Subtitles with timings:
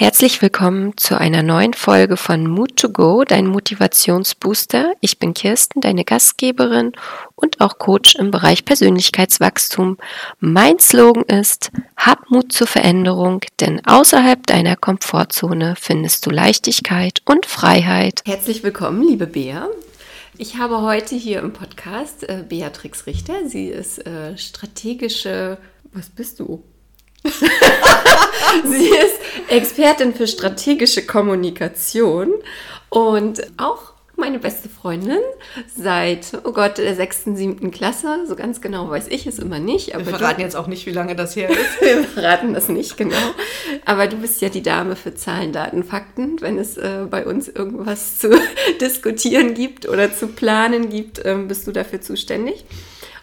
[0.00, 4.94] Herzlich willkommen zu einer neuen Folge von Mood to Go, dein Motivationsbooster.
[5.02, 6.92] Ich bin Kirsten, deine Gastgeberin
[7.34, 9.98] und auch Coach im Bereich Persönlichkeitswachstum.
[10.38, 17.44] Mein Slogan ist, hab Mut zur Veränderung, denn außerhalb deiner Komfortzone findest du Leichtigkeit und
[17.44, 18.22] Freiheit.
[18.24, 19.68] Herzlich willkommen, liebe Bea.
[20.38, 23.46] Ich habe heute hier im Podcast äh, Beatrix Richter.
[23.46, 25.58] Sie ist äh, strategische,
[25.92, 26.64] was bist du?
[28.64, 29.18] Sie ist
[29.48, 32.32] Expertin für strategische Kommunikation
[32.88, 35.18] und auch meine beste Freundin
[35.74, 38.26] seit, oh Gott, der sechsten, siebten Klasse.
[38.28, 39.94] So ganz genau weiß ich es immer nicht.
[39.94, 41.80] Aber Wir verraten du, jetzt auch nicht, wie lange das her ist.
[41.80, 43.16] Wir verraten das nicht genau.
[43.86, 46.40] Aber du bist ja die Dame für Zahlen, Daten, Fakten.
[46.40, 48.28] Wenn es äh, bei uns irgendwas zu
[48.80, 52.64] diskutieren gibt oder zu planen gibt, ähm, bist du dafür zuständig.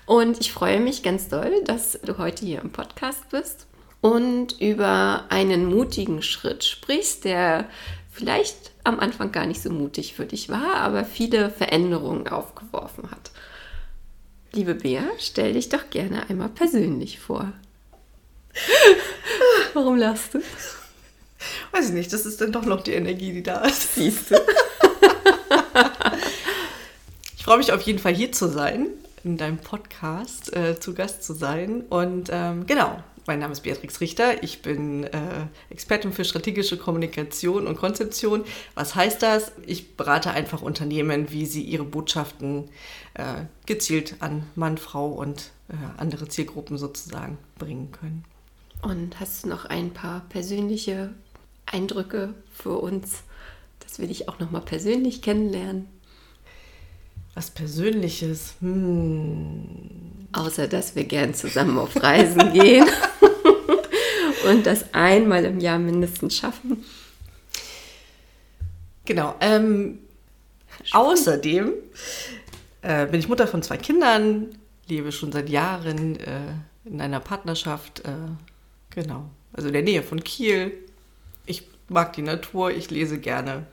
[0.05, 3.67] Und ich freue mich ganz doll, dass du heute hier im Podcast bist
[4.01, 7.69] und über einen mutigen Schritt sprichst, der
[8.11, 13.31] vielleicht am Anfang gar nicht so mutig für dich war, aber viele Veränderungen aufgeworfen hat.
[14.53, 17.51] Liebe Bea, stell dich doch gerne einmal persönlich vor.
[19.73, 20.39] Warum lachst du?
[21.71, 23.95] Weiß ich nicht, das ist dann doch noch die Energie, die da ist.
[23.95, 24.35] Siehst du?
[27.37, 28.87] ich freue mich auf jeden Fall hier zu sein,
[29.23, 31.81] in deinem Podcast äh, zu Gast zu sein.
[31.81, 34.41] Und ähm, genau, mein Name ist Beatrix Richter.
[34.43, 38.43] Ich bin äh, Expertin für strategische Kommunikation und Konzeption.
[38.73, 39.51] Was heißt das?
[39.65, 42.69] Ich berate einfach Unternehmen, wie sie ihre Botschaften
[43.13, 48.23] äh, gezielt an Mann, Frau und äh, andere Zielgruppen sozusagen bringen können.
[48.81, 51.13] Und hast du noch ein paar persönliche
[51.65, 53.23] Eindrücke für uns,
[53.81, 55.87] dass wir dich auch noch mal persönlich kennenlernen?
[57.33, 58.55] Was Persönliches?
[58.61, 60.27] Hm.
[60.33, 62.87] Außer, dass wir gern zusammen auf Reisen gehen
[64.47, 66.83] und das einmal im Jahr mindestens schaffen.
[69.05, 69.35] Genau.
[69.39, 69.99] Ähm,
[70.91, 71.73] außerdem
[72.81, 74.47] äh, bin ich Mutter von zwei Kindern,
[74.87, 76.39] lebe schon seit Jahren äh,
[76.85, 78.01] in einer Partnerschaft.
[78.01, 78.11] Äh,
[78.89, 79.29] genau.
[79.53, 80.73] Also in der Nähe von Kiel.
[81.45, 83.65] Ich mag die Natur, ich lese gerne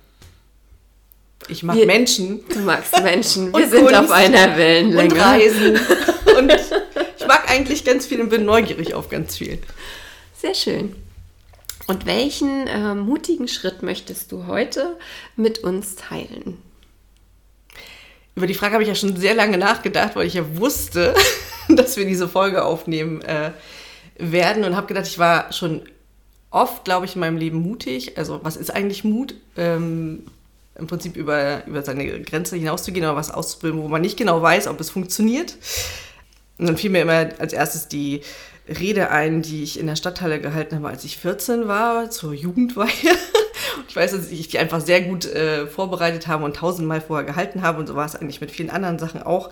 [1.49, 2.41] ich mag wir, Menschen.
[2.49, 3.53] Du magst Menschen.
[3.55, 5.15] Wir sind Kunst auf einer Wellenlänge.
[5.15, 5.79] Und Reisen.
[6.39, 6.53] Und
[7.19, 9.59] ich mag eigentlich ganz viel und bin neugierig auf ganz viel.
[10.45, 10.95] Sehr schön.
[11.87, 14.99] Und welchen äh, mutigen Schritt möchtest du heute
[15.37, 16.59] mit uns teilen?
[18.35, 21.15] Über die Frage habe ich ja schon sehr lange nachgedacht, weil ich ja wusste,
[21.71, 23.53] dass wir diese Folge aufnehmen äh,
[24.19, 25.81] werden und habe gedacht, ich war schon
[26.51, 28.19] oft, glaube ich, in meinem Leben mutig.
[28.19, 29.35] Also was ist eigentlich Mut?
[29.57, 30.27] Ähm,
[30.75, 34.67] im Prinzip über, über seine Grenze hinauszugehen oder was auszubilden, wo man nicht genau weiß,
[34.67, 35.57] ob es funktioniert.
[36.59, 38.21] Und dann fiel mir immer als erstes die
[38.69, 42.89] Rede ein, die ich in der Stadthalle gehalten habe, als ich 14 war, zur Jugendweihe.
[43.89, 47.63] ich weiß, dass ich die einfach sehr gut äh, vorbereitet habe und tausendmal vorher gehalten
[47.63, 47.81] habe.
[47.81, 49.51] Und so war es eigentlich mit vielen anderen Sachen auch,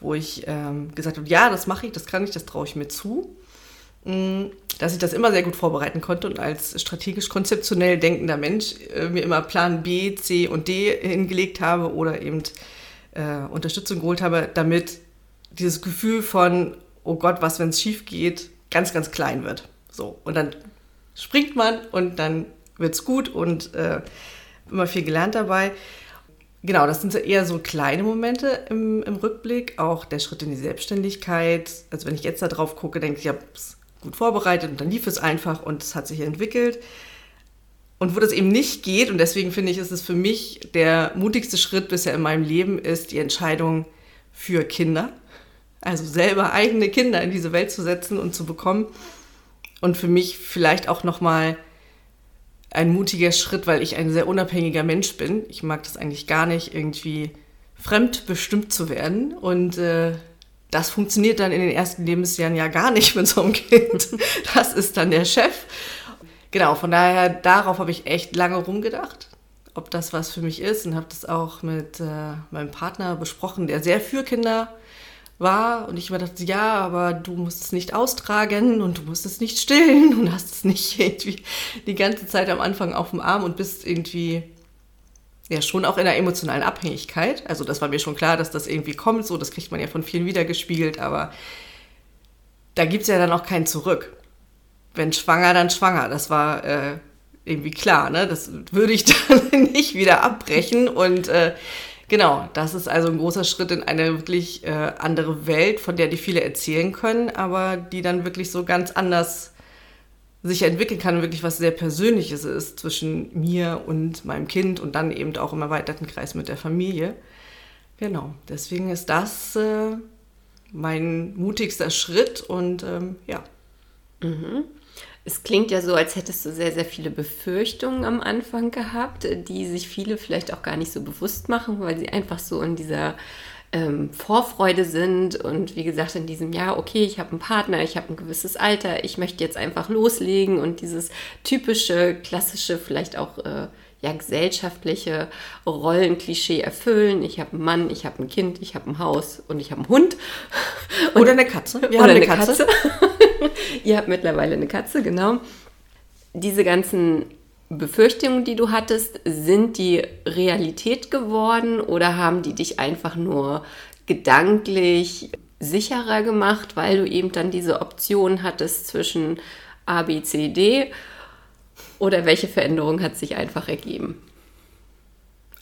[0.00, 2.76] wo ich ähm, gesagt habe, ja, das mache ich, das kann ich, das traue ich
[2.76, 3.36] mir zu.
[4.04, 4.46] Mm,
[4.78, 9.08] dass ich das immer sehr gut vorbereiten konnte und als strategisch konzeptionell denkender Mensch äh,
[9.08, 12.42] mir immer Plan B, C und D hingelegt habe oder eben
[13.12, 14.98] äh, Unterstützung geholt habe, damit
[15.50, 19.68] dieses Gefühl von, oh Gott, was, wenn es schief geht, ganz, ganz klein wird.
[19.90, 20.54] So, und dann
[21.14, 22.46] springt man und dann
[22.76, 24.02] wird es gut und äh,
[24.70, 25.72] immer viel gelernt dabei.
[26.62, 29.78] Genau, das sind eher so kleine Momente im, im, Rückblick.
[29.78, 31.70] Auch der Schritt in die Selbstständigkeit.
[31.90, 33.34] Also wenn ich jetzt da drauf gucke, denke ich, ja,
[34.00, 36.80] gut vorbereitet und dann lief es einfach und es hat sich entwickelt.
[37.98, 41.12] Und wo das eben nicht geht, und deswegen finde ich, ist es für mich der
[41.14, 43.86] mutigste Schritt bisher in meinem Leben, ist die Entscheidung
[44.32, 45.12] für Kinder.
[45.86, 48.86] Also selber eigene Kinder in diese Welt zu setzen und zu bekommen.
[49.80, 51.56] Und für mich vielleicht auch nochmal
[52.72, 55.44] ein mutiger Schritt, weil ich ein sehr unabhängiger Mensch bin.
[55.48, 57.30] Ich mag das eigentlich gar nicht, irgendwie
[57.80, 59.32] fremdbestimmt zu werden.
[59.32, 60.14] Und äh,
[60.72, 64.08] das funktioniert dann in den ersten Lebensjahren ja gar nicht mit so einem Kind.
[64.54, 65.66] Das ist dann der Chef.
[66.50, 69.28] Genau, von daher, darauf habe ich echt lange rumgedacht,
[69.74, 73.68] ob das was für mich ist und habe das auch mit äh, meinem Partner besprochen,
[73.68, 74.72] der sehr für Kinder
[75.38, 79.26] war und ich immer dachte, ja, aber du musst es nicht austragen und du musst
[79.26, 81.42] es nicht stillen und hast es nicht irgendwie
[81.86, 84.44] die ganze Zeit am Anfang auf dem Arm und bist irgendwie
[85.48, 87.48] ja schon auch in einer emotionalen Abhängigkeit.
[87.48, 89.86] Also das war mir schon klar, dass das irgendwie kommt, so das kriegt man ja
[89.86, 91.32] von vielen wiedergespiegelt, aber
[92.74, 94.16] da gibt es ja dann auch kein Zurück.
[94.94, 96.08] Wenn schwanger, dann schwanger.
[96.08, 96.98] Das war äh,
[97.44, 98.26] irgendwie klar, ne?
[98.26, 100.88] Das würde ich dann nicht wieder abbrechen.
[100.88, 101.54] Und äh,
[102.08, 106.08] genau, das ist also ein großer Schritt in eine wirklich äh, andere Welt, von der
[106.08, 109.52] die viele erzählen können, aber die dann wirklich so ganz anders
[110.42, 115.10] sich entwickeln kann wirklich was sehr Persönliches ist zwischen mir und meinem Kind und dann
[115.10, 117.16] eben auch im erweiterten Kreis mit der Familie.
[117.98, 119.96] Genau, deswegen ist das äh,
[120.72, 123.42] mein mutigster Schritt und ähm, ja.
[124.22, 124.64] Mhm.
[125.26, 129.66] Es klingt ja so, als hättest du sehr, sehr viele Befürchtungen am Anfang gehabt, die
[129.66, 133.16] sich viele vielleicht auch gar nicht so bewusst machen, weil sie einfach so in dieser
[133.72, 135.34] ähm, Vorfreude sind.
[135.34, 138.56] Und wie gesagt in diesem Jahr, okay, ich habe einen Partner, ich habe ein gewisses
[138.56, 141.10] Alter, ich möchte jetzt einfach loslegen und dieses
[141.42, 143.66] typische, klassische, vielleicht auch äh,
[144.02, 145.28] ja, gesellschaftliche
[145.66, 147.22] Rollenklischee erfüllen.
[147.22, 149.82] Ich habe einen Mann, ich habe ein Kind, ich habe ein Haus und ich habe
[149.82, 150.16] einen Hund.
[151.14, 151.80] Und, oder eine Katze.
[151.90, 152.66] Wir haben eine, Katze.
[152.66, 152.66] Katze.
[153.84, 155.38] Ihr habt mittlerweile eine Katze, genau.
[156.34, 157.24] Diese ganzen
[157.68, 163.64] Befürchtungen, die du hattest, sind die Realität geworden oder haben die dich einfach nur
[164.06, 169.40] gedanklich sicherer gemacht, weil du eben dann diese Option hattest zwischen
[169.86, 170.92] A, B, C, D?
[171.98, 174.20] Oder welche Veränderung hat sich einfach ergeben?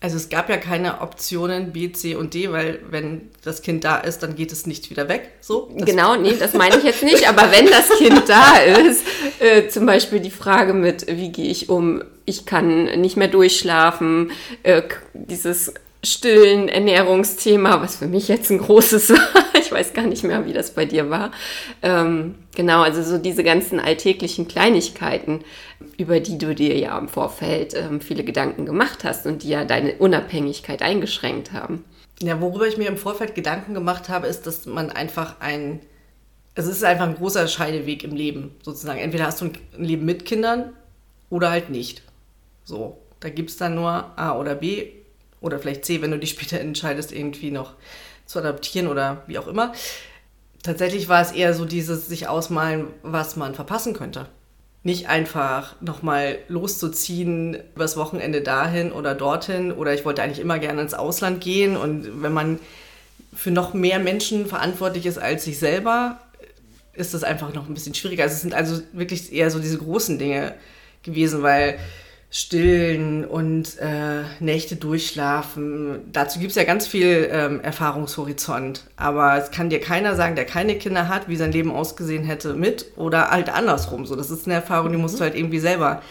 [0.04, 3.96] Also es gab ja keine Optionen B, C und D, weil wenn das Kind da
[3.96, 5.30] ist, dann geht es nicht wieder weg.
[5.40, 5.70] So.
[5.78, 7.26] Genau, nee, das meine ich jetzt nicht.
[7.26, 9.02] Aber wenn das Kind da ist,
[9.40, 12.04] äh, zum Beispiel die Frage mit, wie gehe ich um?
[12.26, 14.32] Ich kann nicht mehr durchschlafen.
[14.62, 14.82] Äh,
[15.14, 15.72] dieses
[16.02, 19.43] stillen Ernährungsthema, was für mich jetzt ein großes war.
[19.74, 21.32] Ich weiß gar nicht mehr, wie das bei dir war.
[21.82, 25.40] Ähm, genau, also so diese ganzen alltäglichen Kleinigkeiten,
[25.98, 29.64] über die du dir ja im Vorfeld ähm, viele Gedanken gemacht hast und die ja
[29.64, 31.84] deine Unabhängigkeit eingeschränkt haben.
[32.22, 35.80] Ja, worüber ich mir im Vorfeld Gedanken gemacht habe, ist, dass man einfach ein,
[36.54, 39.00] es ist einfach ein großer Scheideweg im Leben sozusagen.
[39.00, 40.72] Entweder hast du ein Leben mit Kindern
[41.30, 42.02] oder halt nicht.
[42.62, 44.90] So, da gibt es dann nur A oder B
[45.40, 47.72] oder vielleicht C, wenn du dich später entscheidest, irgendwie noch
[48.26, 49.72] zu adaptieren oder wie auch immer.
[50.62, 54.26] Tatsächlich war es eher so dieses sich ausmalen, was man verpassen könnte.
[54.82, 59.72] Nicht einfach nochmal loszuziehen, übers Wochenende dahin oder dorthin.
[59.72, 61.76] Oder ich wollte eigentlich immer gerne ins Ausland gehen.
[61.76, 62.58] Und wenn man
[63.34, 66.20] für noch mehr Menschen verantwortlich ist als sich selber,
[66.94, 68.22] ist das einfach noch ein bisschen schwieriger.
[68.22, 70.54] Also es sind also wirklich eher so diese großen Dinge
[71.02, 71.78] gewesen, weil
[72.36, 76.00] Stillen und äh, Nächte durchschlafen.
[76.12, 78.88] Dazu gibt es ja ganz viel ähm, Erfahrungshorizont.
[78.96, 82.54] Aber es kann dir keiner sagen, der keine Kinder hat, wie sein Leben ausgesehen hätte
[82.54, 84.04] mit oder halt andersrum.
[84.04, 86.02] So, das ist eine Erfahrung, die musst du halt irgendwie selber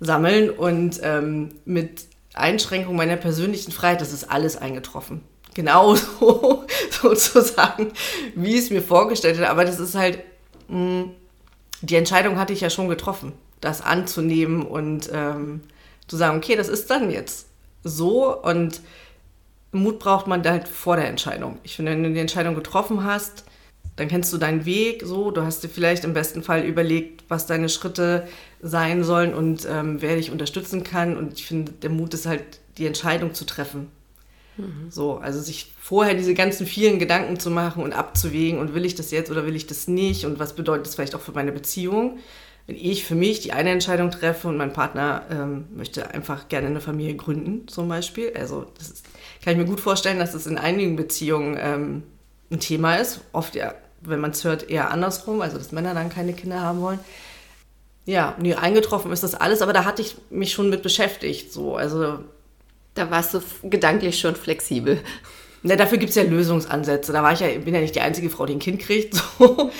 [0.00, 0.50] sammeln.
[0.50, 5.20] Und ähm, mit Einschränkung meiner persönlichen Freiheit, das ist alles eingetroffen.
[5.54, 7.92] Genauso sozusagen,
[8.34, 9.48] wie ich es mir vorgestellt hätte.
[9.48, 10.18] Aber das ist halt,
[10.66, 11.04] mh,
[11.82, 15.60] die Entscheidung hatte ich ja schon getroffen das anzunehmen und ähm,
[16.06, 17.46] zu sagen, okay, das ist dann jetzt
[17.84, 18.80] so und
[19.72, 21.58] Mut braucht man da halt vor der Entscheidung.
[21.62, 23.44] Ich finde, wenn du die Entscheidung getroffen hast,
[23.96, 27.46] dann kennst du deinen Weg so, du hast dir vielleicht im besten Fall überlegt, was
[27.46, 28.26] deine Schritte
[28.62, 32.42] sein sollen und ähm, wer dich unterstützen kann und ich finde, der Mut ist halt,
[32.78, 33.90] die Entscheidung zu treffen.
[34.56, 34.86] Mhm.
[34.88, 38.94] So, also sich vorher diese ganzen vielen Gedanken zu machen und abzuwägen und will ich
[38.94, 41.52] das jetzt oder will ich das nicht und was bedeutet das vielleicht auch für meine
[41.52, 42.18] Beziehung
[42.68, 46.66] wenn ich für mich die eine Entscheidung treffe und mein Partner ähm, möchte einfach gerne
[46.66, 48.30] eine Familie gründen, zum Beispiel.
[48.36, 49.06] Also das ist,
[49.42, 52.02] kann ich mir gut vorstellen, dass das in einigen Beziehungen ähm,
[52.50, 53.22] ein Thema ist.
[53.32, 53.72] Oft ja,
[54.02, 56.98] wenn man es hört, eher andersrum, also dass Männer dann keine Kinder haben wollen.
[58.04, 61.50] Ja, nee, eingetroffen ist das alles, aber da hatte ich mich schon mit beschäftigt.
[61.50, 62.18] So, also
[62.92, 65.00] da warst du gedanklich schon flexibel.
[65.62, 67.12] Na, dafür gibt es ja Lösungsansätze.
[67.12, 69.14] Da war ich ja, bin ja nicht die einzige Frau, die ein Kind kriegt.
[69.38, 69.70] So.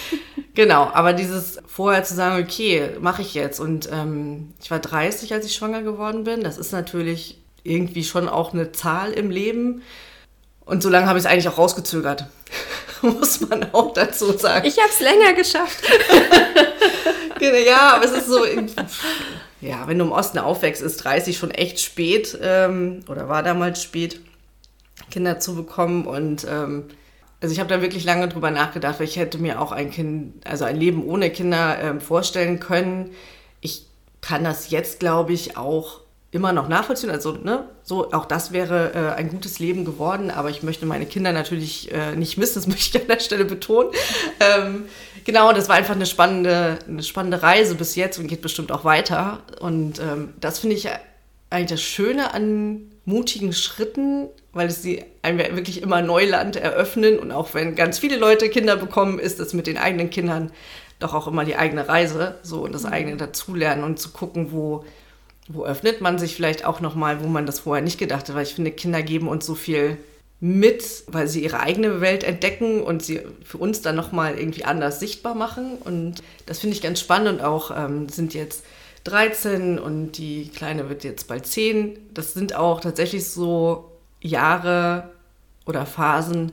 [0.54, 3.58] genau, aber dieses vorher zu sagen, okay, mache ich jetzt.
[3.58, 6.42] Und ähm, ich war 30, als ich schwanger geworden bin.
[6.42, 9.82] Das ist natürlich irgendwie schon auch eine Zahl im Leben.
[10.64, 12.26] Und so lange habe ich es eigentlich auch rausgezögert.
[13.02, 14.66] Muss man auch dazu sagen.
[14.66, 15.82] Ich habe es länger geschafft.
[17.38, 18.44] Genau, ja, aber es ist so.
[19.60, 22.36] Ja, wenn du im Osten aufwächst, ist 30 schon echt spät.
[22.42, 24.20] Ähm, oder war damals spät.
[25.10, 26.06] Kinder zu bekommen.
[26.06, 26.84] Und ähm,
[27.40, 30.46] also ich habe da wirklich lange drüber nachgedacht, weil ich hätte mir auch ein Kind,
[30.46, 33.10] also ein Leben ohne Kinder ähm, vorstellen können.
[33.60, 33.86] Ich
[34.20, 36.00] kann das jetzt, glaube ich, auch
[36.30, 37.10] immer noch nachvollziehen.
[37.10, 41.06] Also, ne, so auch das wäre äh, ein gutes Leben geworden, aber ich möchte meine
[41.06, 43.90] Kinder natürlich äh, nicht missen, das möchte ich an der Stelle betonen.
[44.40, 44.84] Ähm,
[45.24, 48.84] genau, das war einfach eine spannende, eine spannende Reise bis jetzt und geht bestimmt auch
[48.84, 49.40] weiter.
[49.60, 50.88] Und ähm, das finde ich
[51.50, 57.18] eigentlich das Schöne an mutigen Schritten, weil sie einem wirklich immer Neuland eröffnen.
[57.18, 60.52] Und auch wenn ganz viele Leute Kinder bekommen, ist es mit den eigenen Kindern
[60.98, 62.92] doch auch immer die eigene Reise, so und das mhm.
[62.92, 64.84] eigene Dazulernen und zu gucken, wo,
[65.48, 68.34] wo öffnet man sich vielleicht auch nochmal, wo man das vorher nicht gedacht hat.
[68.36, 69.96] Weil ich finde, Kinder geben uns so viel
[70.40, 75.00] mit, weil sie ihre eigene Welt entdecken und sie für uns dann nochmal irgendwie anders
[75.00, 75.78] sichtbar machen.
[75.82, 78.64] Und das finde ich ganz spannend und auch ähm, sind jetzt
[79.04, 81.98] 13 und die Kleine wird jetzt bald 10.
[82.12, 85.10] Das sind auch tatsächlich so Jahre
[85.66, 86.52] oder Phasen,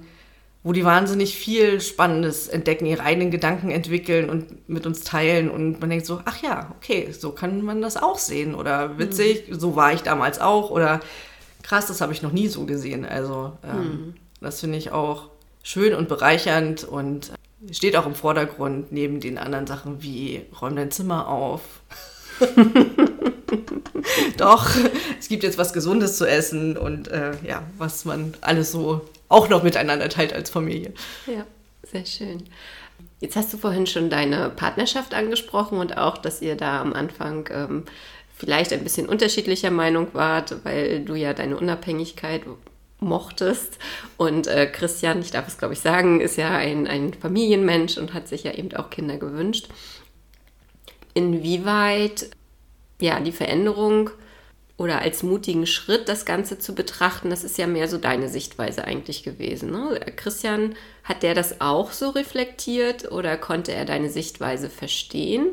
[0.63, 5.49] wo die wahnsinnig viel Spannendes entdecken, ihre eigenen Gedanken entwickeln und mit uns teilen.
[5.49, 8.55] Und man denkt so, ach ja, okay, so kann man das auch sehen.
[8.55, 9.59] Oder witzig, mhm.
[9.59, 10.71] so war ich damals auch.
[10.71, 11.01] Oder
[11.61, 13.05] krass, das habe ich noch nie so gesehen.
[13.05, 14.13] Also ähm, mhm.
[14.41, 15.29] das finde ich auch
[15.61, 17.31] schön und bereichernd und
[17.71, 21.61] steht auch im Vordergrund neben den anderen Sachen wie räum dein Zimmer auf.
[24.37, 24.69] Doch,
[25.19, 29.49] es gibt jetzt was Gesundes zu essen und äh, ja, was man alles so auch
[29.49, 30.93] noch miteinander teilt als Familie.
[31.25, 31.45] Ja,
[31.83, 32.43] sehr schön.
[33.19, 37.49] Jetzt hast du vorhin schon deine Partnerschaft angesprochen und auch, dass ihr da am Anfang
[37.51, 37.83] ähm,
[38.35, 42.43] vielleicht ein bisschen unterschiedlicher Meinung wart, weil du ja deine Unabhängigkeit
[42.99, 43.77] mochtest.
[44.17, 48.13] Und äh, Christian, ich darf es glaube ich sagen, ist ja ein, ein Familienmensch und
[48.13, 49.69] hat sich ja eben auch Kinder gewünscht.
[51.15, 52.29] Inwieweit
[53.01, 54.11] ja die Veränderung
[54.77, 58.83] oder als mutigen Schritt das Ganze zu betrachten, das ist ja mehr so deine Sichtweise
[58.83, 59.71] eigentlich gewesen.
[59.71, 59.99] Ne?
[60.15, 65.47] Christian, hat der das auch so reflektiert oder konnte er deine Sichtweise verstehen?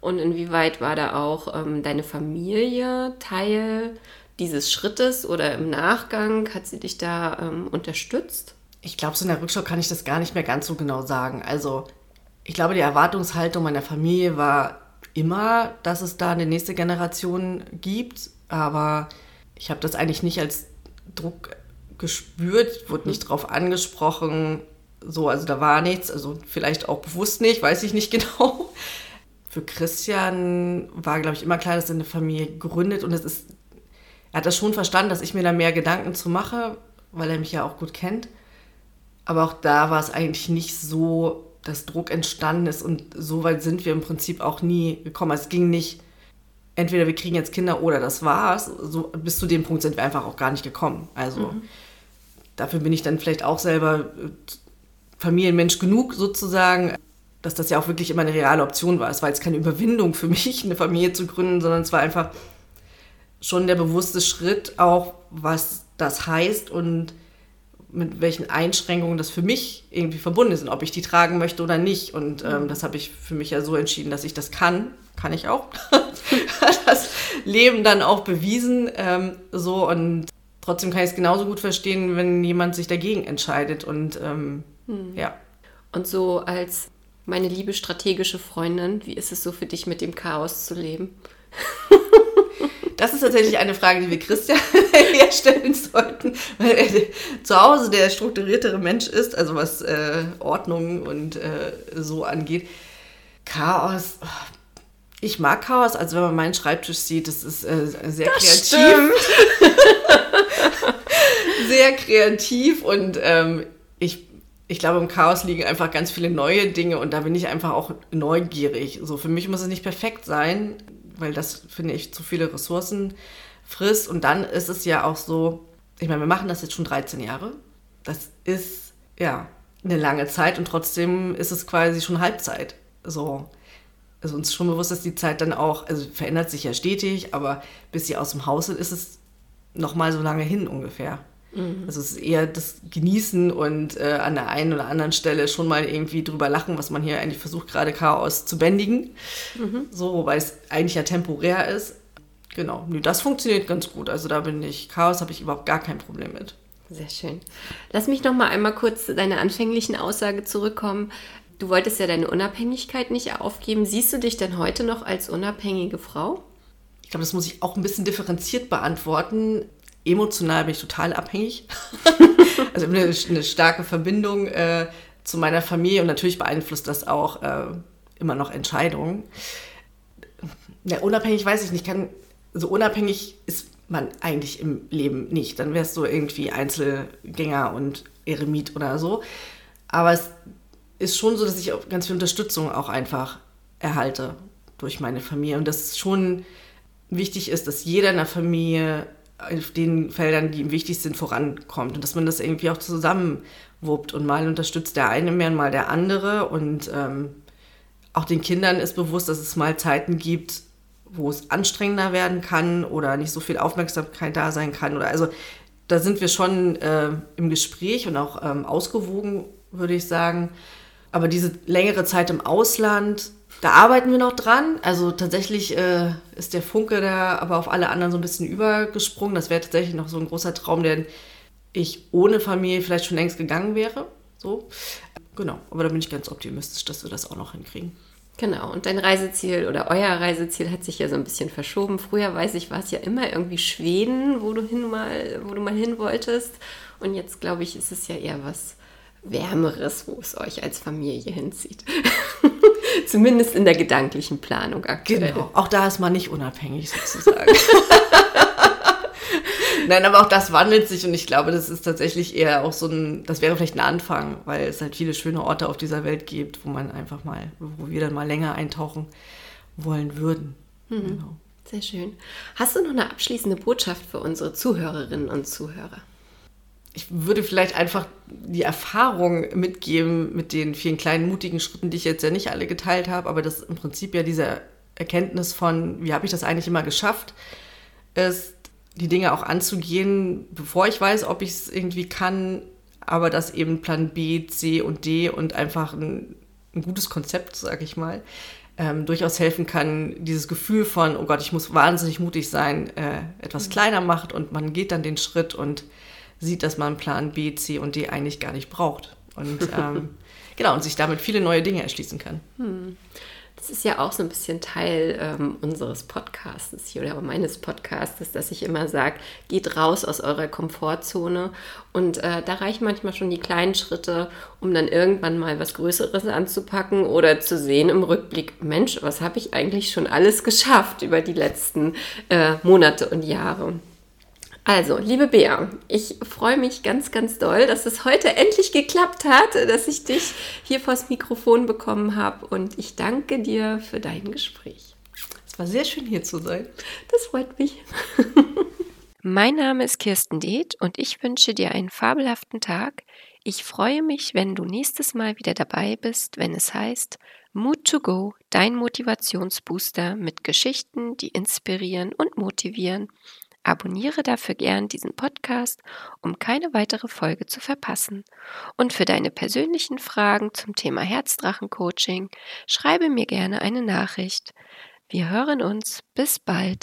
[0.00, 3.96] Und inwieweit war da auch ähm, deine Familie Teil
[4.38, 6.52] dieses Schrittes oder im Nachgang?
[6.52, 8.54] Hat sie dich da ähm, unterstützt?
[8.82, 11.06] Ich glaube, so in der Rückschau kann ich das gar nicht mehr ganz so genau
[11.06, 11.42] sagen.
[11.42, 11.84] Also,
[12.42, 14.83] ich glaube, die Erwartungshaltung meiner Familie war
[15.14, 19.08] immer, dass es da eine nächste Generation gibt aber
[19.56, 20.66] ich habe das eigentlich nicht als
[21.14, 21.56] Druck
[21.98, 24.60] gespürt, wurde nicht drauf angesprochen.
[25.00, 28.70] So, also da war nichts, also vielleicht auch bewusst nicht, weiß ich nicht genau.
[29.48, 33.46] Für Christian war, glaube ich, immer klar, dass er eine Familie gründet und es ist,
[34.32, 36.76] er hat das schon verstanden, dass ich mir da mehr Gedanken zu mache,
[37.12, 38.28] weil er mich ja auch gut kennt.
[39.24, 43.62] Aber auch da war es eigentlich nicht so, dass Druck entstanden ist und so weit
[43.62, 45.32] sind wir im Prinzip auch nie gekommen.
[45.32, 46.00] Es ging nicht
[46.76, 48.66] entweder wir kriegen jetzt Kinder oder das war's.
[48.66, 51.08] So, bis zu dem Punkt sind wir einfach auch gar nicht gekommen.
[51.14, 51.62] Also mhm.
[52.56, 54.30] dafür bin ich dann vielleicht auch selber äh,
[55.18, 56.96] Familienmensch genug sozusagen,
[57.42, 59.10] dass das ja auch wirklich immer eine reale Option war.
[59.10, 62.30] Es war jetzt keine Überwindung für mich, eine Familie zu gründen, sondern es war einfach
[63.40, 67.12] schon der bewusste Schritt auch, was das heißt und
[67.94, 71.62] mit welchen Einschränkungen das für mich irgendwie verbunden ist und ob ich die tragen möchte
[71.62, 72.12] oder nicht.
[72.12, 72.68] Und ähm, mhm.
[72.68, 74.90] das habe ich für mich ja so entschieden, dass ich das kann.
[75.16, 75.68] Kann ich auch.
[76.86, 77.10] das
[77.44, 78.90] Leben dann auch bewiesen.
[78.96, 80.26] Ähm, so und
[80.60, 83.84] trotzdem kann ich es genauso gut verstehen, wenn jemand sich dagegen entscheidet.
[83.84, 85.12] Und ähm, mhm.
[85.14, 85.36] ja.
[85.92, 86.88] Und so als
[87.26, 91.14] meine liebe strategische Freundin, wie ist es so für dich, mit dem Chaos zu leben?
[93.04, 94.58] Das ist tatsächlich eine Frage, die wir Christian
[95.12, 101.36] herstellen sollten, weil er zu Hause der strukturiertere Mensch ist, also was äh, Ordnung und
[101.36, 102.66] äh, so angeht.
[103.44, 104.14] Chaos,
[105.20, 109.12] ich mag Chaos, also wenn man meinen Schreibtisch sieht, das ist äh, sehr das kreativ.
[111.68, 113.66] sehr kreativ und ähm,
[113.98, 114.28] ich,
[114.66, 117.74] ich glaube, im Chaos liegen einfach ganz viele neue Dinge und da bin ich einfach
[117.74, 119.00] auch neugierig.
[119.02, 120.76] So, für mich muss es nicht perfekt sein
[121.16, 123.14] weil das, finde ich, zu viele Ressourcen
[123.64, 124.08] frisst.
[124.08, 125.66] Und dann ist es ja auch so,
[125.98, 127.52] ich meine, wir machen das jetzt schon 13 Jahre.
[128.02, 129.48] Das ist, ja,
[129.84, 132.74] eine lange Zeit und trotzdem ist es quasi schon Halbzeit.
[133.04, 133.48] So.
[134.20, 137.34] Also uns ist schon bewusst, dass die Zeit dann auch, also verändert sich ja stetig,
[137.34, 139.18] aber bis sie aus dem Haus sind, ist es
[139.74, 141.18] noch mal so lange hin ungefähr.
[141.54, 141.84] Mhm.
[141.86, 145.68] Also es ist eher das Genießen und äh, an der einen oder anderen Stelle schon
[145.68, 149.10] mal irgendwie drüber lachen, was man hier eigentlich versucht, gerade Chaos zu bändigen.
[149.54, 149.86] Mhm.
[149.90, 151.96] So, wobei es eigentlich ja temporär ist.
[152.54, 154.08] Genau, das funktioniert ganz gut.
[154.08, 156.54] Also da bin ich, Chaos habe ich überhaupt gar kein Problem mit.
[156.90, 157.40] Sehr schön.
[157.92, 161.10] Lass mich noch mal einmal kurz zu deiner anfänglichen Aussage zurückkommen.
[161.58, 163.86] Du wolltest ja deine Unabhängigkeit nicht aufgeben.
[163.86, 166.44] Siehst du dich denn heute noch als unabhängige Frau?
[167.02, 169.64] Ich glaube, das muss ich auch ein bisschen differenziert beantworten
[170.04, 171.66] emotional bin ich total abhängig.
[172.74, 174.86] also eine, eine starke Verbindung äh,
[175.24, 177.66] zu meiner Familie und natürlich beeinflusst das auch äh,
[178.18, 179.24] immer noch Entscheidungen.
[180.84, 182.10] Ja, unabhängig weiß ich nicht, kann,
[182.52, 185.58] so unabhängig ist man eigentlich im Leben nicht.
[185.58, 189.22] Dann wärst du irgendwie Einzelgänger und Eremit oder so.
[189.88, 190.30] Aber es
[190.98, 193.38] ist schon so, dass ich auch ganz viel Unterstützung auch einfach
[193.78, 194.34] erhalte
[194.78, 196.44] durch meine Familie und dass es schon
[197.10, 199.06] wichtig ist, dass jeder in der Familie
[199.38, 201.94] auf den Feldern, die ihm wichtig sind, vorankommt.
[201.94, 205.70] Und dass man das irgendwie auch zusammenwuppt und mal unterstützt der eine mehr und mal
[205.70, 206.48] der andere.
[206.48, 207.30] Und ähm,
[208.12, 210.62] auch den Kindern ist bewusst, dass es mal Zeiten gibt,
[211.04, 214.96] wo es anstrengender werden kann oder nicht so viel Aufmerksamkeit da sein kann.
[214.96, 215.28] Oder also
[215.88, 220.50] da sind wir schon äh, im Gespräch und auch ähm, ausgewogen, würde ich sagen.
[221.12, 223.30] Aber diese längere Zeit im Ausland,
[223.60, 224.78] da arbeiten wir noch dran.
[224.82, 229.34] Also tatsächlich äh, ist der Funke da aber auf alle anderen so ein bisschen übergesprungen.
[229.34, 231.06] Das wäre tatsächlich noch so ein großer Traum, den
[231.72, 234.06] ich ohne Familie vielleicht schon längst gegangen wäre.
[234.38, 234.68] So.
[235.36, 237.92] Genau, aber da bin ich ganz optimistisch, dass wir das auch noch hinkriegen.
[238.36, 241.98] Genau, und dein Reiseziel oder euer Reiseziel hat sich ja so ein bisschen verschoben.
[242.00, 245.60] Früher, weiß ich, war es ja immer irgendwie Schweden, wo du hin mal, wo du
[245.60, 246.52] mal hin wolltest.
[246.98, 248.74] Und jetzt, glaube ich, ist es ja eher was
[249.22, 251.84] Wärmeres, wo es euch als Familie hinzieht.
[253.06, 255.32] Zumindest in der gedanklichen Planung aktuell.
[255.32, 257.52] Genau, auch da ist man nicht unabhängig sozusagen.
[259.88, 262.86] Nein, aber auch das wandelt sich und ich glaube, das ist tatsächlich eher auch so
[262.86, 266.26] ein, das wäre vielleicht ein Anfang, weil es halt viele schöne Orte auf dieser Welt
[266.26, 269.06] gibt, wo man einfach mal, wo wir dann mal länger eintauchen
[269.76, 270.54] wollen würden.
[270.88, 271.06] Mhm.
[271.06, 271.36] Genau.
[271.64, 272.16] Sehr schön.
[272.56, 276.02] Hast du noch eine abschließende Botschaft für unsere Zuhörerinnen und Zuhörer?
[276.94, 282.04] Ich würde vielleicht einfach die Erfahrung mitgeben mit den vielen kleinen mutigen Schritten, die ich
[282.04, 284.62] jetzt ja nicht alle geteilt habe, aber das im Prinzip ja diese
[284.94, 287.34] Erkenntnis von, wie habe ich das eigentlich immer geschafft,
[288.14, 288.54] ist,
[288.96, 292.62] die Dinge auch anzugehen, bevor ich weiß, ob ich es irgendwie kann,
[293.00, 296.36] aber dass eben Plan B, C und D und einfach ein,
[296.74, 298.22] ein gutes Konzept, sage ich mal,
[298.76, 303.22] ähm, durchaus helfen kann, dieses Gefühl von, oh Gott, ich muss wahnsinnig mutig sein, äh,
[303.40, 303.72] etwas mhm.
[303.72, 305.84] kleiner macht und man geht dann den Schritt und
[306.40, 309.16] sieht, dass man Plan B, C und D eigentlich gar nicht braucht.
[309.36, 310.10] Und ähm,
[310.56, 312.40] genau, und sich damit viele neue Dinge erschließen kann.
[312.58, 312.96] Hm.
[313.56, 318.32] Das ist ja auch so ein bisschen Teil ähm, unseres Podcasts hier oder meines Podcasts,
[318.32, 319.16] dass ich immer sage,
[319.48, 321.50] geht raus aus eurer Komfortzone.
[321.92, 324.28] Und äh, da reichen manchmal schon die kleinen Schritte,
[324.60, 329.38] um dann irgendwann mal was Größeres anzupacken oder zu sehen im Rückblick, Mensch, was habe
[329.38, 331.94] ich eigentlich schon alles geschafft über die letzten
[332.28, 333.74] äh, Monate und Jahre.
[334.66, 339.54] Also, liebe Bea, ich freue mich ganz, ganz doll, dass es heute endlich geklappt hat,
[339.54, 344.96] dass ich dich hier vors Mikrofon bekommen habe und ich danke dir für dein Gespräch.
[345.46, 346.66] Es war sehr schön hier zu sein.
[347.12, 347.76] Das freut mich.
[349.22, 353.02] mein Name ist Kirsten Deeth und ich wünsche dir einen fabelhaften Tag.
[353.42, 357.18] Ich freue mich, wenn du nächstes Mal wieder dabei bist, wenn es heißt
[357.52, 363.08] Mood to Go, dein Motivationsbooster mit Geschichten, die inspirieren und motivieren
[363.64, 365.80] Abonniere dafür gern diesen Podcast,
[366.20, 368.24] um keine weitere Folge zu verpassen.
[368.76, 372.28] Und für deine persönlichen Fragen zum Thema Herzdrachen-Coaching
[372.66, 374.52] schreibe mir gerne eine Nachricht.
[375.08, 376.00] Wir hören uns.
[376.14, 376.82] Bis bald.